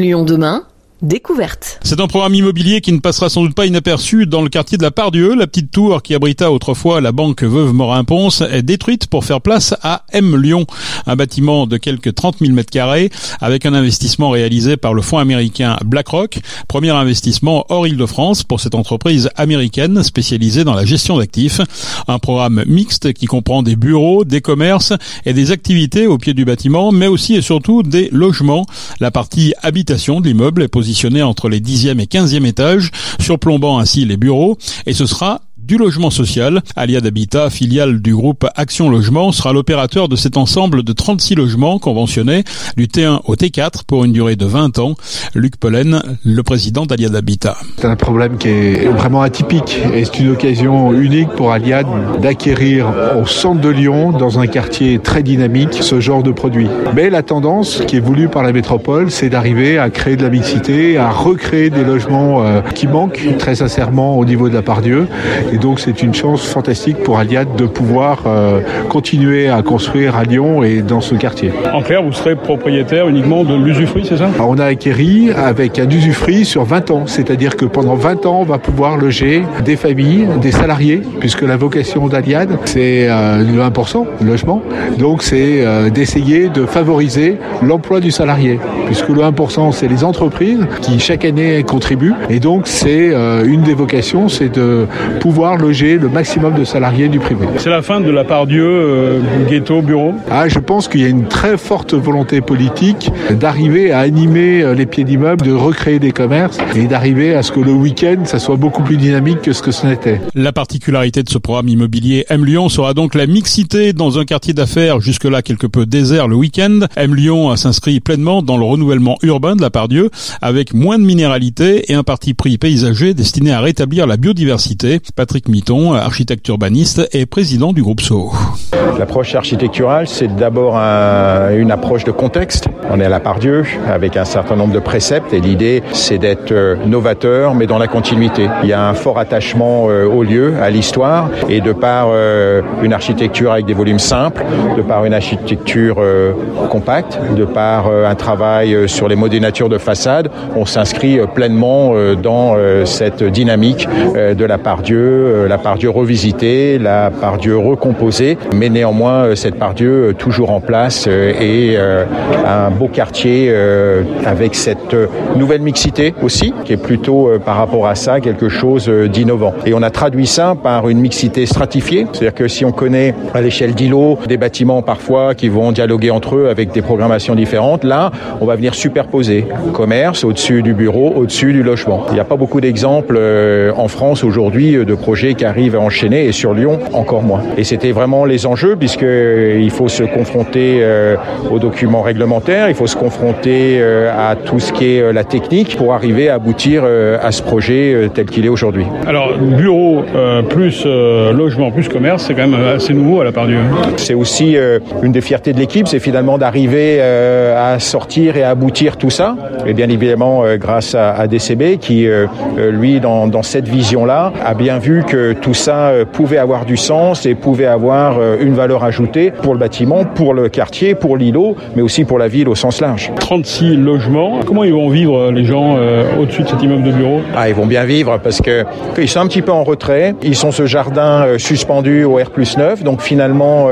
Lyon 0.00 0.24
demain 0.24 0.64
C'est 1.82 1.98
un 1.98 2.06
programme 2.06 2.34
immobilier 2.34 2.82
qui 2.82 2.92
ne 2.92 2.98
passera 2.98 3.30
sans 3.30 3.42
doute 3.42 3.54
pas 3.54 3.64
inaperçu 3.64 4.26
dans 4.26 4.42
le 4.42 4.50
quartier 4.50 4.76
de 4.76 4.82
la 4.82 4.90
Pardieu. 4.90 5.34
La 5.34 5.46
petite 5.46 5.70
tour 5.70 6.02
qui 6.02 6.14
abrita 6.14 6.52
autrefois 6.52 7.00
la 7.00 7.10
banque 7.10 7.42
Veuve 7.42 7.72
Morin-Ponce 7.72 8.42
est 8.42 8.62
détruite 8.62 9.06
pour 9.06 9.24
faire 9.24 9.40
place 9.40 9.74
à 9.82 10.04
M 10.12 10.36
Lyon, 10.36 10.66
un 11.06 11.16
bâtiment 11.16 11.66
de 11.66 11.78
quelques 11.78 12.14
30 12.14 12.40
000 12.40 12.52
mètres 12.52 12.70
carrés 12.70 13.10
avec 13.40 13.64
un 13.64 13.72
investissement 13.72 14.28
réalisé 14.28 14.76
par 14.76 14.92
le 14.92 15.00
fonds 15.00 15.16
américain 15.16 15.78
BlackRock, 15.86 16.40
premier 16.68 16.90
investissement 16.90 17.64
hors 17.70 17.86
Île-de-France 17.86 18.44
pour 18.44 18.60
cette 18.60 18.74
entreprise 18.74 19.30
américaine 19.36 20.02
spécialisée 20.02 20.64
dans 20.64 20.74
la 20.74 20.84
gestion 20.84 21.16
d'actifs. 21.16 21.62
Un 22.08 22.18
programme 22.18 22.62
mixte 22.66 23.14
qui 23.14 23.24
comprend 23.24 23.62
des 23.62 23.76
bureaux, 23.76 24.26
des 24.26 24.42
commerces 24.42 24.92
et 25.24 25.32
des 25.32 25.50
activités 25.50 26.06
au 26.06 26.18
pied 26.18 26.34
du 26.34 26.44
bâtiment, 26.44 26.92
mais 26.92 27.06
aussi 27.06 27.36
et 27.36 27.42
surtout 27.42 27.82
des 27.82 28.10
logements. 28.12 28.66
La 29.00 29.10
partie 29.10 29.54
habitation 29.62 30.20
de 30.20 30.26
l'immeuble 30.26 30.62
est 30.62 30.68
entre 31.22 31.48
les 31.48 31.60
10e 31.60 32.00
et 32.00 32.06
15e 32.06 32.46
étages, 32.46 32.90
surplombant 33.20 33.78
ainsi 33.78 34.04
les 34.04 34.16
bureaux, 34.16 34.58
et 34.86 34.92
ce 34.92 35.06
sera 35.06 35.42
du 35.66 35.78
logement 35.78 36.10
social. 36.10 36.62
Aliad 36.76 37.04
Habitat, 37.06 37.50
filiale 37.50 38.00
du 38.00 38.14
groupe 38.14 38.46
Action 38.56 38.90
Logement, 38.90 39.32
sera 39.32 39.52
l'opérateur 39.52 40.08
de 40.08 40.16
cet 40.16 40.36
ensemble 40.36 40.82
de 40.82 40.92
36 40.92 41.34
logements 41.34 41.78
conventionnés 41.78 42.44
du 42.76 42.86
T1 42.86 43.20
au 43.24 43.34
T4 43.34 43.84
pour 43.86 44.04
une 44.04 44.12
durée 44.12 44.36
de 44.36 44.46
20 44.46 44.78
ans. 44.78 44.94
Luc 45.34 45.56
Pollen, 45.56 46.02
le 46.24 46.42
président 46.42 46.86
d'Aliad 46.86 47.14
Habitat. 47.14 47.56
C'est 47.78 47.86
un 47.86 47.96
problème 47.96 48.38
qui 48.38 48.48
est 48.48 48.88
vraiment 48.88 49.22
atypique 49.22 49.78
et 49.94 50.04
c'est 50.04 50.20
une 50.20 50.30
occasion 50.30 50.92
unique 50.92 51.30
pour 51.30 51.52
Aliad 51.52 51.86
d'acquérir 52.20 52.92
au 53.20 53.26
centre 53.26 53.60
de 53.60 53.68
Lyon, 53.68 54.12
dans 54.12 54.38
un 54.38 54.46
quartier 54.46 54.98
très 54.98 55.22
dynamique, 55.22 55.74
ce 55.80 56.00
genre 56.00 56.22
de 56.22 56.32
produit. 56.32 56.68
Mais 56.94 57.10
la 57.10 57.22
tendance 57.22 57.82
qui 57.86 57.96
est 57.96 58.00
voulue 58.00 58.28
par 58.28 58.42
la 58.42 58.52
métropole, 58.52 59.10
c'est 59.10 59.28
d'arriver 59.28 59.78
à 59.78 59.90
créer 59.90 60.16
de 60.16 60.22
la 60.22 60.30
mixité, 60.30 60.96
à 60.98 61.10
recréer 61.10 61.70
des 61.70 61.84
logements 61.84 62.44
euh, 62.44 62.60
qui 62.74 62.86
manquent 62.86 63.26
très 63.38 63.54
sincèrement 63.56 64.18
au 64.18 64.24
niveau 64.24 64.48
de 64.48 64.54
la 64.54 64.62
part 64.62 64.80
Dieu. 64.80 65.06
Et 65.52 65.58
donc 65.58 65.80
c'est 65.80 66.02
une 66.02 66.14
chance 66.14 66.46
fantastique 66.46 66.98
pour 66.98 67.18
Aliad 67.18 67.56
de 67.56 67.66
pouvoir 67.66 68.22
euh, 68.26 68.60
continuer 68.88 69.48
à 69.48 69.62
construire 69.62 70.16
à 70.16 70.22
Lyon 70.22 70.62
et 70.62 70.82
dans 70.82 71.00
ce 71.00 71.14
quartier. 71.16 71.50
En 71.72 71.82
clair, 71.82 72.02
vous 72.02 72.12
serez 72.12 72.36
propriétaire 72.36 73.08
uniquement 73.08 73.42
de 73.42 73.56
l'usufruit, 73.56 74.04
c'est 74.08 74.18
ça? 74.18 74.28
On 74.40 74.58
a 74.58 74.66
acquéri 74.66 75.30
avec 75.32 75.78
un 75.78 75.90
usufruit 75.90 76.44
sur 76.44 76.64
20 76.64 76.90
ans, 76.92 77.02
c'est-à-dire 77.06 77.56
que 77.56 77.64
pendant 77.64 77.94
20 77.94 78.26
ans, 78.26 78.38
on 78.40 78.44
va 78.44 78.58
pouvoir 78.58 78.96
loger 78.96 79.42
des 79.64 79.76
familles, 79.76 80.28
des 80.40 80.52
salariés, 80.52 81.02
puisque 81.18 81.42
la 81.42 81.56
vocation 81.56 82.06
d'Aliad, 82.06 82.50
c'est 82.64 83.08
euh, 83.08 83.38
le 83.38 83.60
1%, 83.60 84.06
le 84.20 84.26
logement. 84.26 84.62
Donc 84.98 85.22
c'est 85.22 85.64
euh, 85.64 85.90
d'essayer 85.90 86.48
de 86.48 86.64
favoriser 86.64 87.38
l'emploi 87.62 87.98
du 87.98 88.12
salarié, 88.12 88.60
puisque 88.86 89.08
le 89.08 89.22
1%, 89.22 89.72
c'est 89.72 89.88
les 89.88 90.04
entreprises 90.04 90.66
qui 90.80 91.00
chaque 91.00 91.24
année 91.24 91.64
contribuent. 91.64 92.14
Et 92.28 92.38
donc 92.38 92.66
c'est 92.66 93.12
une 93.44 93.62
des 93.62 93.74
vocations, 93.74 94.28
c'est 94.28 94.48
de 94.48 94.86
pouvoir 95.20 95.39
loger 95.40 95.96
le 95.98 96.08
maximum 96.08 96.54
de 96.54 96.64
salariés 96.64 97.08
du 97.08 97.18
privé. 97.18 97.46
C'est 97.56 97.70
la 97.70 97.82
fin 97.82 98.00
de 98.00 98.10
la 98.10 98.24
part 98.24 98.46
Dieu, 98.46 98.64
euh, 98.64 99.20
ghetto, 99.48 99.80
bureau 99.82 100.14
ah, 100.30 100.48
Je 100.48 100.58
pense 100.58 100.88
qu'il 100.88 101.00
y 101.00 101.04
a 101.04 101.08
une 101.08 101.28
très 101.28 101.56
forte 101.56 101.94
volonté 101.94 102.40
politique 102.40 103.10
d'arriver 103.30 103.92
à 103.92 104.00
animer 104.00 104.62
euh, 104.62 104.74
les 104.74 104.86
pieds 104.86 105.04
d'immeubles, 105.04 105.44
de 105.44 105.52
recréer 105.52 105.98
des 105.98 106.12
commerces 106.12 106.58
et 106.76 106.86
d'arriver 106.86 107.34
à 107.34 107.42
ce 107.42 107.52
que 107.52 107.60
le 107.60 107.72
week-end, 107.72 108.24
ça 108.24 108.38
soit 108.38 108.56
beaucoup 108.56 108.82
plus 108.82 108.96
dynamique 108.96 109.40
que 109.42 109.52
ce 109.52 109.62
que 109.62 109.70
ce 109.70 109.86
n'était. 109.86 110.20
La 110.34 110.52
particularité 110.52 111.22
de 111.22 111.30
ce 111.30 111.38
programme 111.38 111.68
immobilier 111.68 112.26
M 112.28 112.44
Lyon 112.44 112.68
sera 112.68 112.92
donc 112.94 113.14
la 113.14 113.26
mixité 113.26 113.92
dans 113.92 114.18
un 114.18 114.24
quartier 114.24 114.52
d'affaires 114.52 115.00
jusque-là 115.00 115.42
quelque 115.42 115.66
peu 115.66 115.86
désert 115.86 116.28
le 116.28 116.36
week-end. 116.36 116.80
M 116.96 117.14
Lyon 117.14 117.56
s'inscrit 117.56 118.00
pleinement 118.00 118.42
dans 118.42 118.58
le 118.58 118.64
renouvellement 118.64 119.16
urbain 119.22 119.56
de 119.56 119.62
la 119.62 119.70
part 119.70 119.88
Dieu 119.88 120.10
avec 120.42 120.74
moins 120.74 120.98
de 120.98 121.04
minéralité 121.04 121.90
et 121.90 121.94
un 121.94 122.02
parti 122.02 122.34
pris 122.34 122.58
paysager 122.58 123.14
destiné 123.14 123.52
à 123.52 123.60
rétablir 123.60 124.06
la 124.06 124.16
biodiversité. 124.16 125.00
Patrick 125.14 125.29
Miton, 125.48 125.94
architecte 125.94 126.46
urbaniste 126.48 127.08
et 127.12 127.26
président 127.26 127.72
du 127.72 127.82
groupe 127.82 128.00
SO. 128.00 128.32
L'approche 128.98 129.34
architecturale, 129.34 130.06
c'est 130.08 130.34
d'abord 130.34 130.76
un, 130.76 131.56
une 131.56 131.70
approche 131.70 132.04
de 132.04 132.10
contexte. 132.10 132.68
On 132.90 133.00
est 133.00 133.04
à 133.04 133.08
la 133.08 133.20
part 133.20 133.38
Dieu 133.38 133.64
avec 133.88 134.16
un 134.16 134.24
certain 134.24 134.56
nombre 134.56 134.74
de 134.74 134.78
préceptes 134.78 135.32
et 135.32 135.40
l'idée, 135.40 135.82
c'est 135.92 136.18
d'être 136.18 136.52
euh, 136.52 136.76
novateur, 136.84 137.54
mais 137.54 137.66
dans 137.66 137.78
la 137.78 137.86
continuité. 137.86 138.48
Il 138.62 138.68
y 138.68 138.72
a 138.72 138.88
un 138.88 138.94
fort 138.94 139.18
attachement 139.18 139.86
euh, 139.88 140.06
au 140.06 140.22
lieu, 140.22 140.54
à 140.60 140.70
l'histoire, 140.70 141.30
et 141.48 141.60
de 141.60 141.72
par 141.72 142.08
euh, 142.10 142.62
une 142.82 142.92
architecture 142.92 143.52
avec 143.52 143.66
des 143.66 143.74
volumes 143.74 143.98
simples, 143.98 144.44
de 144.76 144.82
par 144.82 145.04
une 145.04 145.14
architecture 145.14 146.02
compacte, 146.68 147.18
de 147.36 147.44
par 147.44 147.88
un 147.88 148.14
travail 148.14 148.88
sur 148.88 149.08
les 149.08 149.16
modénatures 149.16 149.68
de 149.68 149.78
façade, 149.78 150.30
on 150.56 150.64
s'inscrit 150.64 151.18
pleinement 151.34 151.94
dans 152.22 152.56
cette 152.84 153.22
dynamique 153.22 153.88
de 154.14 154.44
la 154.44 154.58
part 154.58 154.82
Dieu 154.82 155.19
euh, 155.20 155.48
la 155.48 155.58
part 155.58 155.76
Dieu 155.76 155.90
revisitée, 155.90 156.78
la 156.78 157.10
part 157.10 157.38
Dieu 157.38 157.56
recomposée, 157.56 158.38
mais 158.54 158.68
néanmoins 158.68 159.24
euh, 159.24 159.34
cette 159.34 159.56
part 159.56 159.74
Dieu 159.74 159.90
euh, 159.90 160.12
toujours 160.12 160.50
en 160.50 160.60
place 160.60 161.06
et 161.06 161.76
un 162.46 162.70
beau 162.70 162.88
quartier 162.88 163.52
avec 164.24 164.54
cette 164.54 164.94
nouvelle 165.36 165.62
mixité 165.62 166.14
aussi, 166.22 166.52
qui 166.64 166.72
est 166.72 166.76
plutôt 166.76 167.30
par 167.44 167.56
rapport 167.56 167.86
à 167.86 167.94
ça 167.94 168.20
quelque 168.20 168.48
chose 168.48 168.88
d'innovant. 168.88 169.54
Et 169.66 169.74
on 169.74 169.82
a 169.82 169.90
traduit 169.90 170.26
ça 170.26 170.54
par 170.60 170.88
une 170.88 170.98
mixité 170.98 171.46
stratifiée, 171.46 172.06
c'est-à-dire 172.12 172.34
que 172.34 172.48
si 172.48 172.64
on 172.64 172.72
connaît 172.72 173.14
à 173.34 173.40
l'échelle 173.40 173.74
d'îlots 173.74 174.18
des 174.26 174.36
bâtiments 174.36 174.82
parfois 174.82 175.34
qui 175.34 175.48
vont 175.48 175.72
dialoguer 175.72 176.10
entre 176.10 176.36
eux 176.36 176.48
avec 176.48 176.72
des 176.72 176.82
programmations 176.82 177.34
différentes, 177.34 177.84
là 177.84 178.10
on 178.40 178.46
va 178.46 178.56
venir 178.56 178.74
superposer 178.74 179.46
commerce 179.72 180.24
au-dessus 180.24 180.62
du 180.62 180.74
bureau, 180.74 181.12
au-dessus 181.16 181.52
du 181.52 181.62
logement. 181.62 182.04
Il 182.08 182.14
n'y 182.14 182.20
a 182.20 182.24
pas 182.24 182.36
beaucoup 182.36 182.60
d'exemples 182.60 183.18
en 183.76 183.88
France 183.88 184.24
aujourd'hui 184.24 184.84
de 184.84 184.94
projets 185.10 185.34
qui 185.34 185.44
arrivent 185.44 185.74
à 185.74 185.80
enchaîner 185.80 186.26
et 186.26 186.30
sur 186.30 186.54
Lyon 186.54 186.78
encore 186.92 187.24
moins. 187.24 187.42
Et 187.58 187.64
c'était 187.64 187.90
vraiment 187.90 188.24
les 188.24 188.46
enjeux 188.46 188.76
puisqu'il 188.76 189.08
euh, 189.08 189.68
faut 189.70 189.88
se 189.88 190.04
confronter 190.04 190.78
euh, 190.82 191.16
aux 191.50 191.58
documents 191.58 192.02
réglementaires, 192.02 192.68
il 192.68 192.76
faut 192.76 192.86
se 192.86 192.94
confronter 192.94 193.78
euh, 193.80 194.12
à 194.30 194.36
tout 194.36 194.60
ce 194.60 194.72
qui 194.72 194.84
est 194.84 195.12
la 195.12 195.24
technique 195.24 195.76
pour 195.76 195.94
arriver 195.94 196.28
à 196.28 196.34
aboutir 196.34 196.84
à 196.84 197.32
ce 197.32 197.42
projet 197.42 198.08
tel 198.14 198.26
qu'il 198.26 198.46
est 198.46 198.48
aujourd'hui. 198.48 198.84
Alors 199.04 199.36
bureau 199.36 200.04
plus 200.48 200.86
logement 200.86 201.72
plus 201.72 201.88
commerce, 201.88 202.26
c'est 202.26 202.34
quand 202.34 202.46
même 202.46 202.76
assez 202.76 202.94
nouveau 202.94 203.20
à 203.20 203.24
la 203.24 203.32
part 203.32 203.48
du. 203.48 203.56
C'est 203.96 204.14
aussi 204.14 204.56
une 205.02 205.12
des 205.12 205.20
fiertés 205.20 205.52
de 205.52 205.58
l'équipe, 205.58 205.88
c'est 205.88 205.98
finalement 205.98 206.38
d'arriver 206.38 207.00
à 207.00 207.78
sortir 207.80 208.36
et 208.36 208.44
à 208.44 208.50
aboutir 208.50 208.96
tout 208.96 209.10
ça. 209.10 209.36
Et 209.66 209.74
bien 209.74 209.88
évidemment 209.88 210.44
grâce 210.56 210.94
à, 210.94 211.26
DCB 211.26 211.78
qui 211.80 212.08
lui 212.70 213.00
dans, 213.00 213.26
dans 213.26 213.42
cette 213.42 213.68
vision-là 213.68 214.32
a 214.44 214.54
bien 214.54 214.78
vu 214.78 214.99
que 215.02 215.32
tout 215.32 215.54
ça 215.54 215.88
euh, 215.88 216.04
pouvait 216.04 216.38
avoir 216.38 216.64
du 216.64 216.76
sens 216.76 217.26
et 217.26 217.34
pouvait 217.34 217.66
avoir 217.66 218.18
euh, 218.18 218.36
une 218.40 218.54
valeur 218.54 218.84
ajoutée 218.84 219.30
pour 219.30 219.52
le 219.52 219.58
bâtiment, 219.58 220.04
pour 220.04 220.34
le 220.34 220.48
quartier, 220.48 220.94
pour 220.94 221.16
l'îlot, 221.16 221.56
mais 221.76 221.82
aussi 221.82 222.04
pour 222.04 222.18
la 222.18 222.28
ville 222.28 222.48
au 222.48 222.54
sens 222.54 222.80
large. 222.80 223.10
36 223.18 223.76
logements. 223.76 224.40
Comment 224.44 224.64
ils 224.64 224.72
vont 224.72 224.88
vivre 224.88 225.16
euh, 225.16 225.32
les 225.32 225.44
gens 225.44 225.76
au-dessus 226.18 226.42
de 226.42 226.48
cet 226.48 226.62
immeuble 226.62 226.82
de 226.82 226.92
bureau? 226.92 227.20
Ah, 227.36 227.48
ils 227.48 227.54
vont 227.54 227.66
bien 227.66 227.84
vivre 227.84 228.18
parce 228.22 228.40
que 228.40 228.64
ils 228.98 229.08
sont 229.08 229.20
un 229.20 229.26
petit 229.26 229.42
peu 229.42 229.52
en 229.52 229.64
retrait. 229.64 230.14
Ils 230.22 230.36
sont 230.36 230.50
ce 230.50 230.66
jardin 230.66 231.26
suspendu 231.38 232.04
au 232.04 232.16
R 232.16 232.30
9, 232.56 232.82
donc 232.82 233.02
finalement 233.02 233.68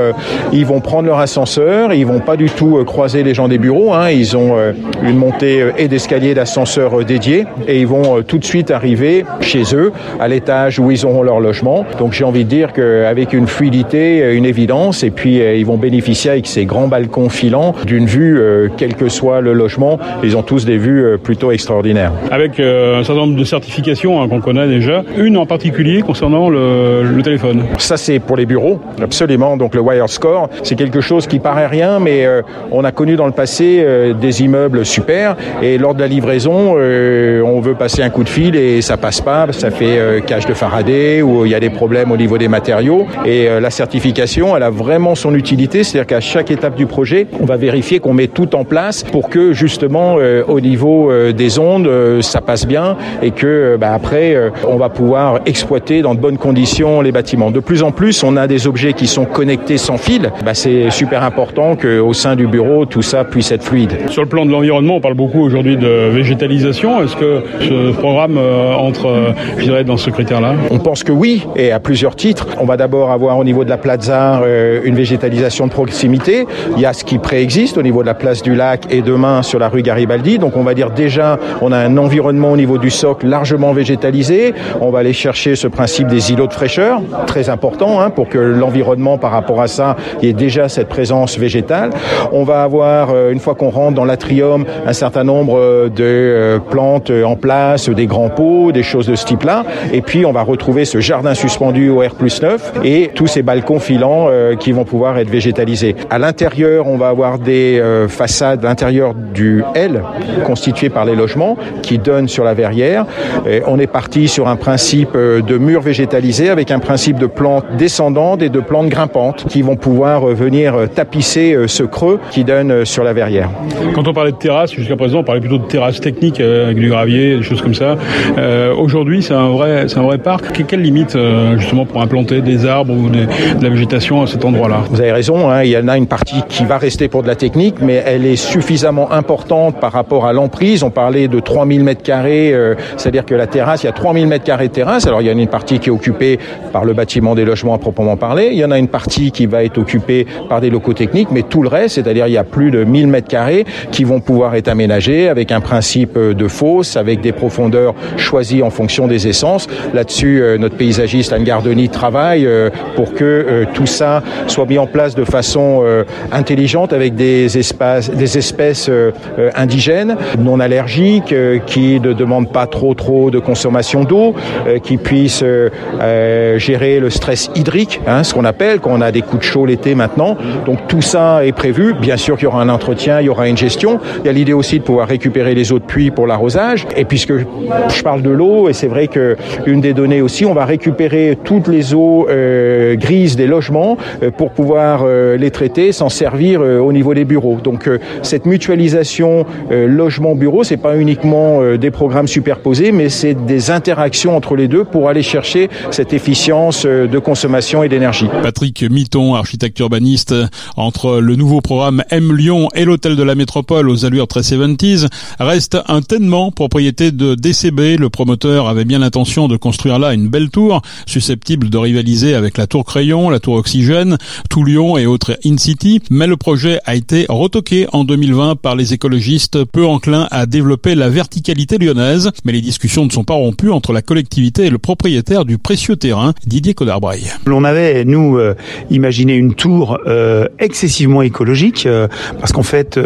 ils 0.51 0.65
vont 0.65 0.79
prendre 0.79 1.07
leur 1.07 1.19
ascenseur. 1.19 1.93
Ils 1.93 2.05
vont 2.05 2.19
pas 2.19 2.35
du 2.35 2.49
tout 2.49 2.83
croiser 2.85 3.23
les 3.23 3.33
gens 3.33 3.47
des 3.47 3.57
bureaux. 3.57 3.93
Hein. 3.93 4.09
Ils 4.09 4.35
ont 4.37 4.55
une 5.03 5.17
montée 5.17 5.71
et 5.77 5.87
d'escalier 5.87 6.33
d'ascenseur 6.33 7.03
dédiés 7.03 7.45
et 7.67 7.79
ils 7.79 7.87
vont 7.87 8.21
tout 8.23 8.37
de 8.37 8.45
suite 8.45 8.71
arriver 8.71 9.25
chez 9.41 9.63
eux 9.73 9.91
à 10.19 10.27
l'étage 10.27 10.79
où 10.79 10.91
ils 10.91 11.05
leur 11.23 11.39
logement. 11.39 11.85
Donc 11.97 12.13
j'ai 12.13 12.23
envie 12.23 12.45
de 12.45 12.49
dire 12.49 12.73
qu'avec 12.73 13.33
une 13.33 13.47
fluidité, 13.47 14.21
euh, 14.21 14.35
une 14.35 14.45
évidence, 14.45 15.03
et 15.03 15.11
puis 15.11 15.41
euh, 15.41 15.55
ils 15.55 15.65
vont 15.65 15.77
bénéficier 15.77 16.31
avec 16.31 16.47
ces 16.47 16.65
grands 16.65 16.87
balcons 16.87 17.29
filants 17.29 17.75
d'une 17.85 18.05
vue, 18.05 18.39
euh, 18.39 18.67
quel 18.77 18.95
que 18.95 19.09
soit 19.09 19.41
le 19.41 19.53
logement, 19.53 19.99
ils 20.23 20.37
ont 20.37 20.43
tous 20.43 20.65
des 20.65 20.77
vues 20.77 21.17
plutôt 21.23 21.51
extraordinaires. 21.51 22.11
Avec 22.31 22.59
un 22.59 23.03
certain 23.03 23.21
nombre 23.21 23.37
de 23.37 23.43
certifications 23.43 24.21
hein, 24.21 24.27
qu'on 24.27 24.41
connaît 24.41 24.67
déjà, 24.67 25.03
une 25.17 25.37
en 25.37 25.45
particulier 25.45 26.01
concernant 26.01 26.49
le, 26.49 27.19
téléphone. 27.23 27.63
Ça 27.77 27.97
c'est 27.97 28.19
pour 28.19 28.37
les 28.37 28.45
bureaux, 28.45 28.79
absolument. 29.01 29.57
Donc 29.57 29.75
le 29.75 29.81
Wire 29.81 30.09
Score, 30.09 30.49
c'est 30.63 30.75
quelque 30.75 31.01
chose 31.01 31.27
qui 31.27 31.39
paraît 31.39 31.67
rien, 31.67 31.99
mais 31.99 32.25
on 32.71 32.85
a 32.85 32.91
connu 32.91 33.17
dans 33.17 33.25
le 33.25 33.33
passé 33.33 33.85
des 34.19 34.41
immeubles 34.41 34.85
super, 34.85 35.35
et 35.61 35.77
lors 35.77 35.93
de 35.93 35.99
la 35.99 36.07
livraison, 36.07 36.75
on 36.75 37.59
veut 37.59 37.75
passer 37.75 38.01
un 38.01 38.09
coup 38.09 38.23
de 38.23 38.29
fil 38.29 38.55
et 38.55 38.81
ça 38.81 38.95
passe 38.95 39.19
pas, 39.19 39.47
ça 39.51 39.69
fait 39.69 40.23
cage 40.25 40.45
de 40.45 40.53
Faraday, 40.53 41.08
où 41.21 41.45
il 41.45 41.51
y 41.51 41.55
a 41.55 41.59
des 41.59 41.69
problèmes 41.69 42.11
au 42.11 42.17
niveau 42.17 42.37
des 42.37 42.47
matériaux. 42.47 43.05
Et 43.25 43.47
la 43.59 43.69
certification, 43.69 44.55
elle 44.55 44.63
a 44.63 44.69
vraiment 44.69 45.15
son 45.15 45.33
utilité, 45.35 45.83
c'est-à-dire 45.83 46.07
qu'à 46.07 46.21
chaque 46.21 46.51
étape 46.51 46.75
du 46.75 46.85
projet, 46.85 47.27
on 47.41 47.45
va 47.45 47.57
vérifier 47.57 47.99
qu'on 47.99 48.13
met 48.13 48.27
tout 48.27 48.55
en 48.55 48.63
place 48.63 49.03
pour 49.03 49.29
que 49.29 49.53
justement 49.53 50.17
au 50.47 50.59
niveau 50.59 51.11
des 51.31 51.59
ondes, 51.59 51.89
ça 52.21 52.41
passe 52.41 52.65
bien 52.67 52.97
et 53.21 53.31
que 53.31 53.77
bah, 53.79 53.93
après, 53.93 54.35
on 54.67 54.77
va 54.77 54.89
pouvoir 54.89 55.39
exploiter 55.45 56.01
dans 56.01 56.15
de 56.15 56.19
bonnes 56.19 56.37
conditions 56.37 57.01
les 57.01 57.11
bâtiments. 57.11 57.51
De 57.51 57.59
plus 57.59 57.83
en 57.83 57.91
plus, 57.91 58.23
on 58.23 58.37
a 58.37 58.47
des 58.47 58.67
objets 58.67 58.93
qui 58.93 59.07
sont 59.07 59.25
connectés 59.25 59.77
sans 59.77 59.97
fil. 59.97 60.31
Bah, 60.45 60.53
c'est 60.53 60.89
super 60.91 61.23
important 61.23 61.75
qu'au 61.75 62.13
sein 62.13 62.35
du 62.35 62.47
bureau, 62.47 62.85
tout 62.85 63.01
ça 63.01 63.23
puisse 63.23 63.51
être 63.51 63.63
fluide. 63.63 63.97
Sur 64.09 64.23
le 64.23 64.29
plan 64.29 64.45
de 64.45 64.51
l'environnement, 64.51 64.95
on 64.95 65.01
parle 65.01 65.15
beaucoup 65.15 65.41
aujourd'hui 65.41 65.77
de 65.77 66.09
végétalisation. 66.09 67.03
Est-ce 67.03 67.15
que 67.15 67.43
ce 67.61 67.91
programme 67.93 68.37
euh, 68.37 68.73
entre, 68.73 69.07
euh, 69.07 69.31
je 69.57 69.63
dirais, 69.63 69.83
dans 69.83 69.97
ce 69.97 70.09
critère-là? 70.09 70.55
On 70.71 70.79
pense 70.79 70.98
que 71.03 71.11
oui, 71.11 71.45
et 71.55 71.71
à 71.71 71.79
plusieurs 71.79 72.15
titres. 72.15 72.47
On 72.59 72.65
va 72.65 72.77
d'abord 72.77 73.11
avoir 73.11 73.37
au 73.37 73.43
niveau 73.43 73.63
de 73.63 73.69
la 73.69 73.77
plaza 73.77 74.41
euh, 74.41 74.81
une 74.83 74.95
végétalisation 74.95 75.67
de 75.67 75.71
proximité. 75.71 76.45
Il 76.75 76.81
y 76.81 76.85
a 76.85 76.93
ce 76.93 77.03
qui 77.03 77.17
préexiste 77.17 77.77
au 77.77 77.81
niveau 77.81 78.01
de 78.01 78.07
la 78.07 78.13
place 78.13 78.41
du 78.41 78.55
lac 78.55 78.85
et 78.89 79.01
demain 79.01 79.41
sur 79.41 79.59
la 79.59 79.69
rue 79.69 79.81
Garibaldi. 79.81 80.39
Donc 80.39 80.57
on 80.57 80.63
va 80.63 80.73
dire 80.73 80.91
déjà, 80.91 81.37
on 81.61 81.71
a 81.71 81.77
un 81.77 81.97
environnement 81.97 82.51
au 82.51 82.57
niveau 82.57 82.77
du 82.77 82.89
socle 82.89 83.27
largement 83.27 83.73
végétalisé. 83.73 84.53
On 84.81 84.89
va 84.89 84.99
aller 84.99 85.13
chercher 85.13 85.55
ce 85.55 85.67
principe 85.67 86.07
des 86.07 86.31
îlots 86.31 86.47
de 86.47 86.53
fraîcheur, 86.53 87.01
très 87.27 87.49
important 87.49 88.01
hein, 88.01 88.09
pour 88.09 88.29
que 88.29 88.37
l'environnement 88.37 89.17
par 89.17 89.31
rapport 89.31 89.61
à 89.61 89.67
ça, 89.67 89.95
ait 90.21 90.33
déjà 90.33 90.69
cette 90.69 90.89
présence 90.89 91.37
végétale. 91.37 91.91
On 92.31 92.43
va 92.43 92.63
avoir, 92.63 93.09
une 93.29 93.39
fois 93.39 93.55
qu'on 93.55 93.69
rentre 93.69 93.95
dans 93.95 94.05
l'atrium, 94.05 94.65
un 94.85 94.93
certain 94.93 95.23
nombre 95.23 95.89
de 95.89 96.59
plantes 96.69 97.11
en 97.11 97.35
place, 97.35 97.89
des 97.89 98.07
grands 98.07 98.29
pots, 98.29 98.71
des 98.71 98.83
choses 98.83 99.07
de 99.07 99.15
ce 99.15 99.25
type-là. 99.25 99.63
Et 99.93 100.01
puis 100.01 100.25
on 100.25 100.31
va 100.31 100.41
retrouver 100.41 100.78
ce 100.85 100.99
jardin 100.99 101.33
suspendu 101.33 101.89
au 101.89 101.99
R 101.99 102.15
9 102.41 102.73
et 102.83 103.11
tous 103.13 103.27
ces 103.27 103.41
balcons 103.41 103.79
filants 103.79 104.27
euh, 104.29 104.55
qui 104.55 104.71
vont 104.71 104.83
pouvoir 104.83 105.17
être 105.17 105.29
végétalisés. 105.29 105.95
À 106.09 106.19
l'intérieur, 106.19 106.87
on 106.87 106.97
va 106.97 107.09
avoir 107.09 107.39
des 107.39 107.79
euh, 107.79 108.07
façades, 108.07 108.63
l'intérieur 108.63 109.13
du 109.13 109.63
L, 109.75 110.03
constitué 110.45 110.89
par 110.89 111.05
les 111.05 111.15
logements, 111.15 111.57
qui 111.81 111.97
donnent 111.97 112.27
sur 112.27 112.43
la 112.43 112.53
verrière. 112.53 113.05
Et 113.47 113.61
on 113.67 113.79
est 113.79 113.87
parti 113.87 114.27
sur 114.27 114.47
un 114.47 114.55
principe 114.55 115.11
euh, 115.15 115.41
de 115.41 115.57
murs 115.57 115.81
végétalisés 115.81 116.49
avec 116.49 116.71
un 116.71 116.79
principe 116.79 117.17
de 117.17 117.27
plantes 117.27 117.65
descendantes 117.77 118.41
et 118.41 118.49
de 118.49 118.59
plantes 118.59 118.89
grimpantes 118.89 119.45
qui 119.47 119.61
vont 119.61 119.75
pouvoir 119.75 120.25
venir 120.25 120.75
tapisser 120.93 121.55
ce 121.67 121.83
creux 121.83 122.19
qui 122.31 122.43
donne 122.43 122.85
sur 122.85 123.03
la 123.03 123.13
verrière. 123.13 123.49
Quand 123.93 124.07
on 124.07 124.13
parlait 124.13 124.31
de 124.31 124.37
terrasse, 124.37 124.73
jusqu'à 124.73 124.95
présent, 124.95 125.19
on 125.19 125.23
parlait 125.23 125.41
plutôt 125.41 125.57
de 125.57 125.67
terrasse 125.67 125.99
technique 125.99 126.39
avec 126.39 126.77
du 126.77 126.89
gravier, 126.89 127.37
des 127.37 127.43
choses 127.43 127.61
comme 127.61 127.73
ça. 127.73 127.97
Euh, 128.37 128.73
Aujourd'hui, 128.75 129.21
c'est 129.21 129.33
un 129.33 129.49
vrai, 129.49 129.85
c'est 129.87 129.97
un 129.97 130.03
vrai 130.03 130.17
parc. 130.17 130.51
Quelles 130.69 130.83
limites 130.83 131.15
euh, 131.15 131.57
justement 131.57 131.87
pour 131.87 131.99
implanter 131.99 132.41
des 132.41 132.67
arbres 132.67 132.93
ou 132.93 133.09
des, 133.09 133.25
de 133.25 133.63
la 133.63 133.69
végétation 133.69 134.21
à 134.21 134.27
cet 134.27 134.45
endroit-là? 134.45 134.83
Vous 134.91 135.01
avez 135.01 135.11
raison. 135.11 135.49
Hein, 135.49 135.63
il 135.63 135.71
y 135.71 135.77
en 135.77 135.87
a 135.87 135.97
une 135.97 136.05
partie 136.05 136.43
qui 136.47 136.63
va 136.63 136.77
rester 136.77 137.07
pour 137.07 137.23
de 137.23 137.27
la 137.27 137.33
technique, 137.33 137.77
mais 137.81 138.03
elle 138.05 138.23
est 138.23 138.35
suffisamment 138.35 139.11
importante 139.11 139.79
par 139.79 139.91
rapport 139.91 140.27
à 140.27 140.33
l'emprise. 140.33 140.83
On 140.83 140.91
parlait 140.91 141.27
de 141.27 141.39
3000 141.39 141.83
mètres 141.83 142.03
carrés, 142.03 142.53
euh, 142.53 142.75
c'est-à-dire 142.97 143.25
que 143.25 143.33
la 143.33 143.47
terrasse, 143.47 143.81
il 143.81 143.87
y 143.87 143.89
a 143.89 143.93
3000 143.93 144.27
mètres 144.27 144.43
carrés 144.43 144.67
de 144.67 144.73
terrasse. 144.73 145.07
Alors 145.07 145.23
il 145.23 145.27
y 145.27 145.31
en 145.31 145.39
a 145.39 145.41
une 145.41 145.47
partie 145.47 145.79
qui 145.79 145.89
est 145.89 145.91
occupée 145.91 146.37
par 146.71 146.85
le 146.85 146.93
bâtiment 146.93 147.33
des 147.33 147.45
logements 147.45 147.73
à 147.73 147.79
proprement 147.79 148.15
parler. 148.15 148.49
Il 148.51 148.59
y 148.59 148.63
en 148.63 148.69
a 148.69 148.77
une 148.77 148.89
partie 148.89 149.31
qui 149.31 149.47
va 149.47 149.63
être 149.63 149.79
occupée 149.79 150.27
par 150.49 150.61
des 150.61 150.69
locaux 150.69 150.93
techniques, 150.93 151.29
mais 151.31 151.41
tout 151.41 151.63
le 151.63 151.69
reste, 151.69 151.95
c'est-à-dire 151.95 152.27
il 152.27 152.33
y 152.33 152.37
a 152.37 152.43
plus 152.43 152.69
de 152.69 152.83
1000 152.83 153.07
mètres 153.07 153.27
carrés 153.27 153.65
qui 153.89 154.03
vont 154.03 154.19
pouvoir 154.19 154.53
être 154.53 154.67
aménagés 154.67 155.29
avec 155.29 155.51
un 155.51 155.61
principe 155.61 156.15
de 156.15 156.47
fosse, 156.47 156.95
avec 156.95 157.21
des 157.21 157.31
profondeurs 157.31 157.95
choisies 158.17 158.61
en 158.61 158.69
fonction 158.69 159.07
des 159.07 159.27
essences. 159.27 159.67
Là-dessus, 159.95 160.43
euh, 160.43 160.58
notre 160.59 160.75
paysagiste 160.75 161.33
Anne 161.33 161.43
Gardoni 161.43 161.89
travaille 161.89 162.45
euh, 162.45 162.69
pour 162.95 163.13
que 163.13 163.23
euh, 163.23 163.65
tout 163.73 163.85
ça 163.85 164.21
soit 164.47 164.65
mis 164.65 164.77
en 164.77 164.87
place 164.87 165.15
de 165.15 165.23
façon 165.23 165.83
intelligente 166.31 166.93
avec 166.93 167.15
des 167.15 167.57
espaces, 167.57 168.09
des 168.09 168.37
espèces 168.37 168.89
indigènes, 169.55 170.17
non 170.37 170.59
allergiques, 170.59 171.33
qui 171.65 171.99
ne 171.99 172.13
demandent 172.13 172.51
pas 172.51 172.67
trop 172.67 172.93
trop 172.93 173.31
de 173.31 173.39
consommation 173.39 174.03
d'eau, 174.03 174.33
qui 174.83 174.97
puissent 174.97 175.43
gérer 176.57 176.99
le 176.99 177.09
stress 177.09 177.49
hydrique, 177.55 178.01
hein, 178.07 178.23
ce 178.23 178.33
qu'on 178.33 178.45
appelle 178.45 178.79
quand 178.79 178.91
on 178.91 179.01
a 179.01 179.11
des 179.11 179.21
coups 179.21 179.39
de 179.39 179.43
chaud 179.43 179.65
l'été 179.65 179.95
maintenant. 179.95 180.37
Donc 180.65 180.87
tout 180.87 181.01
ça 181.01 181.45
est 181.45 181.51
prévu. 181.51 181.93
Bien 181.93 182.17
sûr 182.17 182.35
qu'il 182.35 182.45
y 182.45 182.47
aura 182.47 182.61
un 182.61 182.69
entretien, 182.69 183.21
il 183.21 183.25
y 183.25 183.29
aura 183.29 183.47
une 183.47 183.57
gestion. 183.57 183.99
Il 184.19 184.25
y 184.25 184.29
a 184.29 184.33
l'idée 184.33 184.53
aussi 184.53 184.79
de 184.79 184.83
pouvoir 184.83 185.07
récupérer 185.07 185.55
les 185.55 185.71
eaux 185.71 185.79
de 185.79 185.85
pluie 185.85 186.11
pour 186.11 186.27
l'arrosage. 186.27 186.85
Et 186.95 187.05
puisque 187.05 187.33
je 187.37 188.03
parle 188.03 188.21
de 188.21 188.29
l'eau, 188.29 188.69
et 188.69 188.73
c'est 188.73 188.87
vrai 188.87 189.07
que 189.07 189.37
une 189.65 189.81
des 189.81 189.93
données 189.93 190.21
aussi, 190.21 190.45
on 190.49 190.53
va 190.53 190.65
récupérer 190.65 191.37
toutes 191.43 191.67
les 191.67 191.93
eaux 191.93 192.27
euh, 192.27 192.95
grises 192.95 193.35
des 193.35 193.47
logements 193.47 193.97
euh, 194.23 194.31
pour 194.31 194.51
pouvoir 194.51 195.03
euh, 195.03 195.37
les 195.37 195.51
traiter, 195.51 195.91
s'en 195.91 196.09
servir 196.09 196.61
au 196.61 196.91
niveau 196.91 197.13
des 197.13 197.25
bureaux. 197.25 197.59
Donc 197.63 197.89
cette 198.21 198.45
mutualisation 198.45 199.45
logement-bureau, 199.69 200.63
c'est 200.63 200.77
pas 200.77 200.97
uniquement 200.97 201.61
des 201.77 201.91
programmes 201.91 202.27
superposés, 202.27 202.91
mais 202.91 203.09
c'est 203.09 203.33
des 203.33 203.71
interactions 203.71 204.35
entre 204.35 204.55
les 204.55 204.67
deux 204.67 204.83
pour 204.83 205.09
aller 205.09 205.21
chercher 205.21 205.69
cette 205.91 206.13
efficience 206.13 206.85
de 206.85 207.19
consommation 207.19 207.83
et 207.83 207.89
d'énergie. 207.89 208.27
Patrick 208.41 208.83
Mitton, 208.89 209.35
architecte 209.35 209.79
urbaniste, 209.79 210.33
entre 210.75 211.19
le 211.19 211.35
nouveau 211.35 211.61
programme 211.61 212.03
M 212.09 212.35
Lyon 212.35 212.67
et 212.75 212.85
l'hôtel 212.85 213.15
de 213.15 213.23
la 213.23 213.35
métropole 213.35 213.89
aux 213.89 214.05
allures 214.05 214.27
très 214.27 214.41
70s, 214.41 215.07
reste 215.39 215.77
un 215.87 216.01
Tenement, 216.01 216.51
propriété 216.51 217.11
de 217.11 217.35
DCB, 217.35 217.97
le 217.99 218.09
promoteur 218.09 218.67
avait 218.67 218.85
bien 218.85 218.99
l'intention 218.99 219.47
de 219.47 219.57
construire 219.57 219.99
là 219.99 220.13
une 220.13 220.27
belle 220.27 220.38
tour, 220.47 220.81
susceptible 221.05 221.69
de 221.69 221.77
rivaliser 221.77 222.35
avec 222.35 222.57
la 222.57 222.67
tour 222.67 222.85
Crayon, 222.85 223.29
la 223.29 223.41
tour 223.41 223.55
Oxygène, 223.55 224.17
tout 224.49 224.63
Lyon 224.63 224.97
et 224.97 225.05
autres 225.05 225.37
in-city, 225.45 225.99
mais 226.09 226.27
le 226.27 226.37
projet 226.37 226.79
a 226.85 226.95
été 226.95 227.25
retoqué 227.27 227.87
en 227.91 228.05
2020 228.05 228.55
par 228.55 228.77
les 228.77 228.93
écologistes 228.93 229.65
peu 229.65 229.85
enclins 229.85 230.27
à 230.31 230.45
développer 230.45 230.95
la 230.95 231.09
verticalité 231.09 231.77
lyonnaise, 231.77 232.31
mais 232.45 232.53
les 232.53 232.61
discussions 232.61 233.05
ne 233.05 233.11
sont 233.11 233.25
pas 233.25 233.33
rompues 233.33 233.71
entre 233.71 233.91
la 233.91 234.01
collectivité 234.01 234.65
et 234.65 234.69
le 234.69 234.77
propriétaire 234.77 235.43
du 235.43 235.57
précieux 235.57 235.97
terrain, 235.97 236.33
Didier 236.45 236.73
Codarbraille. 236.73 237.31
On 237.47 237.63
avait, 237.63 238.05
nous, 238.05 238.37
euh, 238.37 238.55
imaginé 238.89 239.33
une 239.33 239.53
tour 239.53 239.99
euh, 240.07 240.47
excessivement 240.59 241.21
écologique, 241.21 241.85
euh, 241.85 242.07
parce 242.39 242.51
qu'en 242.51 242.63
fait, 242.63 242.99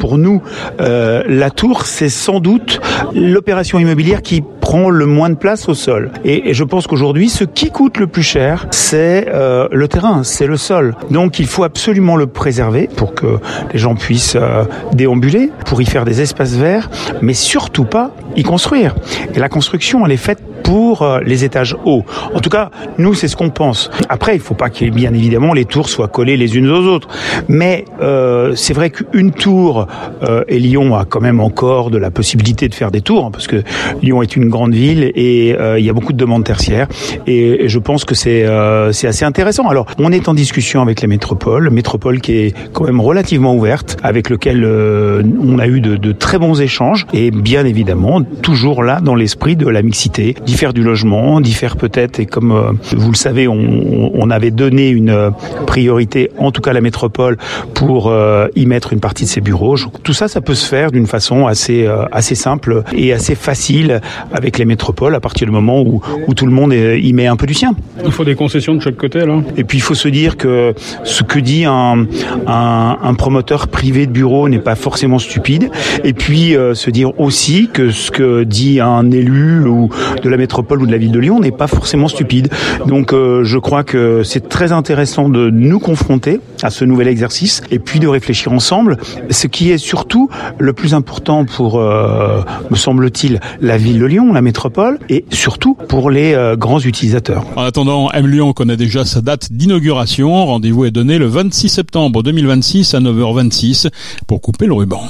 pour 0.00 0.18
nous, 0.18 0.42
la 0.78 1.50
tour, 1.50 1.86
c'est 1.86 2.08
sans 2.08 2.40
doute 2.40 2.80
l'opération 3.14 3.78
immobilière 3.78 4.22
qui 4.22 4.42
prend 4.60 4.90
le 4.90 5.06
moins 5.06 5.30
de 5.30 5.34
place 5.34 5.68
au 5.68 5.74
sol. 5.74 6.10
Et, 6.24 6.51
je 6.52 6.64
pense 6.64 6.86
qu'aujourd'hui, 6.86 7.28
ce 7.28 7.44
qui 7.44 7.70
coûte 7.70 7.98
le 7.98 8.06
plus 8.06 8.22
cher, 8.22 8.66
c'est 8.70 9.26
euh, 9.28 9.68
le 9.70 9.88
terrain, 9.88 10.24
c'est 10.24 10.46
le 10.46 10.56
sol. 10.56 10.94
Donc 11.10 11.38
il 11.38 11.46
faut 11.46 11.64
absolument 11.64 12.16
le 12.16 12.26
préserver 12.26 12.88
pour 12.94 13.14
que 13.14 13.38
les 13.72 13.78
gens 13.78 13.94
puissent 13.94 14.36
euh, 14.36 14.64
déambuler, 14.92 15.50
pour 15.66 15.80
y 15.80 15.86
faire 15.86 16.04
des 16.04 16.20
espaces 16.20 16.54
verts, 16.54 16.90
mais 17.20 17.34
surtout 17.34 17.84
pas 17.84 18.10
y 18.36 18.42
construire. 18.42 18.94
Et 19.34 19.38
la 19.38 19.48
construction, 19.48 20.04
elle 20.04 20.12
est 20.12 20.16
faite 20.16 20.40
pour 20.62 21.02
euh, 21.02 21.20
les 21.24 21.44
étages 21.44 21.76
hauts. 21.84 22.04
En 22.34 22.40
tout 22.40 22.50
cas, 22.50 22.70
nous, 22.98 23.14
c'est 23.14 23.28
ce 23.28 23.36
qu'on 23.36 23.50
pense. 23.50 23.90
Après, 24.08 24.34
il 24.34 24.40
faut 24.40 24.54
pas 24.54 24.70
que, 24.70 24.84
bien 24.90 25.12
évidemment, 25.14 25.52
les 25.52 25.64
tours 25.64 25.88
soient 25.88 26.08
collées 26.08 26.36
les 26.36 26.56
unes 26.56 26.70
aux 26.70 26.86
autres. 26.86 27.08
Mais 27.48 27.84
euh, 28.00 28.52
c'est 28.54 28.74
vrai 28.74 28.90
qu'une 28.90 29.32
tour, 29.32 29.86
euh, 30.22 30.44
et 30.48 30.58
Lyon 30.58 30.94
a 30.96 31.04
quand 31.04 31.20
même 31.20 31.40
encore 31.40 31.90
de 31.90 31.98
la 31.98 32.10
possibilité 32.10 32.68
de 32.68 32.74
faire 32.74 32.90
des 32.90 33.00
tours, 33.00 33.26
hein, 33.26 33.30
parce 33.32 33.46
que 33.46 33.62
Lyon 34.02 34.22
est 34.22 34.36
une 34.36 34.48
grande 34.48 34.74
ville 34.74 35.10
et 35.14 35.54
euh, 35.58 35.78
il 35.78 35.84
y 35.84 35.90
a 35.90 35.92
beaucoup 35.92 36.12
de 36.12 36.18
demandes 36.18 36.44
tertiaires. 36.44 36.88
Et, 37.26 37.68
je 37.68 37.78
pense 37.78 38.04
que 38.04 38.14
c'est 38.14 38.46
c'est 38.92 39.06
assez 39.06 39.24
intéressant. 39.24 39.68
Alors, 39.68 39.86
on 39.98 40.12
est 40.12 40.28
en 40.28 40.34
discussion 40.34 40.82
avec 40.82 41.00
la 41.00 41.08
métropole, 41.08 41.70
métropole 41.70 42.20
qui 42.20 42.32
est 42.32 42.54
quand 42.72 42.84
même 42.84 43.00
relativement 43.00 43.54
ouverte, 43.54 43.96
avec 44.02 44.30
lequel 44.30 44.64
on 44.64 45.58
a 45.58 45.66
eu 45.66 45.80
de, 45.80 45.96
de 45.96 46.12
très 46.12 46.38
bons 46.38 46.60
échanges, 46.60 47.06
et 47.12 47.30
bien 47.30 47.64
évidemment, 47.64 48.22
toujours 48.22 48.82
là 48.82 49.00
dans 49.00 49.14
l'esprit 49.14 49.56
de 49.56 49.68
la 49.68 49.82
mixité 49.82 50.34
d'y 50.52 50.58
faire 50.58 50.74
du 50.74 50.82
logement, 50.82 51.40
d'y 51.40 51.54
faire 51.54 51.78
peut-être, 51.78 52.20
et 52.20 52.26
comme 52.26 52.52
euh, 52.52 52.72
vous 52.94 53.10
le 53.10 53.16
savez, 53.16 53.48
on, 53.48 54.10
on, 54.12 54.28
avait 54.28 54.50
donné 54.50 54.90
une 54.90 55.08
euh, 55.08 55.30
priorité, 55.66 56.30
en 56.36 56.50
tout 56.50 56.60
cas 56.60 56.74
la 56.74 56.82
métropole, 56.82 57.38
pour 57.72 58.08
euh, 58.08 58.48
y 58.54 58.66
mettre 58.66 58.92
une 58.92 59.00
partie 59.00 59.24
de 59.24 59.30
ses 59.30 59.40
bureaux. 59.40 59.76
Tout 60.02 60.12
ça, 60.12 60.28
ça 60.28 60.42
peut 60.42 60.54
se 60.54 60.66
faire 60.66 60.90
d'une 60.90 61.06
façon 61.06 61.46
assez, 61.46 61.88
assez 62.10 62.34
simple 62.34 62.82
et 62.94 63.14
assez 63.14 63.34
facile 63.34 64.02
avec 64.30 64.58
les 64.58 64.66
métropoles 64.66 65.14
à 65.14 65.20
partir 65.20 65.46
du 65.46 65.52
moment 65.52 65.80
où, 65.80 66.02
où 66.26 66.34
tout 66.34 66.44
le 66.44 66.52
monde 66.52 66.74
y 66.74 67.12
met 67.14 67.26
un 67.26 67.36
peu 67.36 67.46
du 67.46 67.54
sien. 67.54 67.74
Il 68.04 68.12
faut 68.12 68.24
des 68.24 68.34
concessions 68.34 68.74
de 68.74 68.80
chaque 68.82 68.96
côté, 68.96 69.24
là. 69.24 69.40
Et 69.56 69.64
puis 69.64 69.78
il 69.78 69.80
faut 69.80 69.94
se 69.94 70.08
dire 70.08 70.36
que 70.36 70.74
ce 71.04 71.22
que 71.22 71.38
dit 71.38 71.64
un, 71.64 72.06
un, 72.46 72.98
un 73.02 73.14
promoteur 73.14 73.68
privé 73.68 74.06
de 74.06 74.12
bureau 74.12 74.50
n'est 74.50 74.58
pas 74.58 74.74
forcément 74.74 75.18
stupide. 75.18 75.70
Et 76.04 76.12
puis 76.12 76.54
se 76.74 76.90
dire 76.90 77.18
aussi 77.18 77.70
que 77.72 77.90
ce 77.90 78.10
que 78.10 78.44
dit 78.44 78.80
un 78.80 79.10
élu 79.10 79.66
ou 79.66 79.88
de 80.22 80.28
la 80.28 80.36
métropole 80.42 80.82
ou 80.82 80.86
de 80.86 80.90
la 80.90 80.98
ville 80.98 81.12
de 81.12 81.20
Lyon 81.20 81.38
n'est 81.38 81.52
pas 81.52 81.68
forcément 81.68 82.08
stupide. 82.08 82.48
Donc 82.86 83.12
euh, 83.12 83.44
je 83.44 83.58
crois 83.58 83.84
que 83.84 84.24
c'est 84.24 84.48
très 84.48 84.72
intéressant 84.72 85.28
de 85.28 85.50
nous 85.50 85.78
confronter 85.78 86.40
à 86.64 86.70
ce 86.70 86.84
nouvel 86.84 87.06
exercice 87.06 87.62
et 87.70 87.78
puis 87.78 88.00
de 88.00 88.08
réfléchir 88.08 88.52
ensemble. 88.52 88.98
Ce 89.30 89.46
qui 89.46 89.70
est 89.70 89.78
surtout 89.78 90.28
le 90.58 90.72
plus 90.72 90.94
important 90.94 91.44
pour, 91.44 91.78
euh, 91.78 92.42
me 92.70 92.76
semble-t-il, 92.76 93.38
la 93.60 93.76
ville 93.76 94.00
de 94.00 94.06
Lyon, 94.06 94.32
la 94.32 94.42
métropole, 94.42 94.98
et 95.08 95.24
surtout 95.30 95.74
pour 95.74 96.10
les 96.10 96.34
euh, 96.34 96.56
grands 96.56 96.80
utilisateurs. 96.80 97.44
En 97.54 97.62
attendant, 97.62 98.10
M 98.10 98.26
Lyon 98.26 98.52
connaît 98.52 98.76
déjà 98.76 99.04
sa 99.04 99.20
date 99.20 99.52
d'inauguration. 99.52 100.46
Rendez-vous 100.46 100.86
est 100.86 100.90
donné 100.90 101.18
le 101.18 101.26
26 101.26 101.68
septembre 101.68 102.22
2026 102.24 102.94
à 102.94 103.00
9h26 103.00 103.88
pour 104.26 104.40
couper 104.40 104.66
le 104.66 104.72
ruban. 104.72 105.02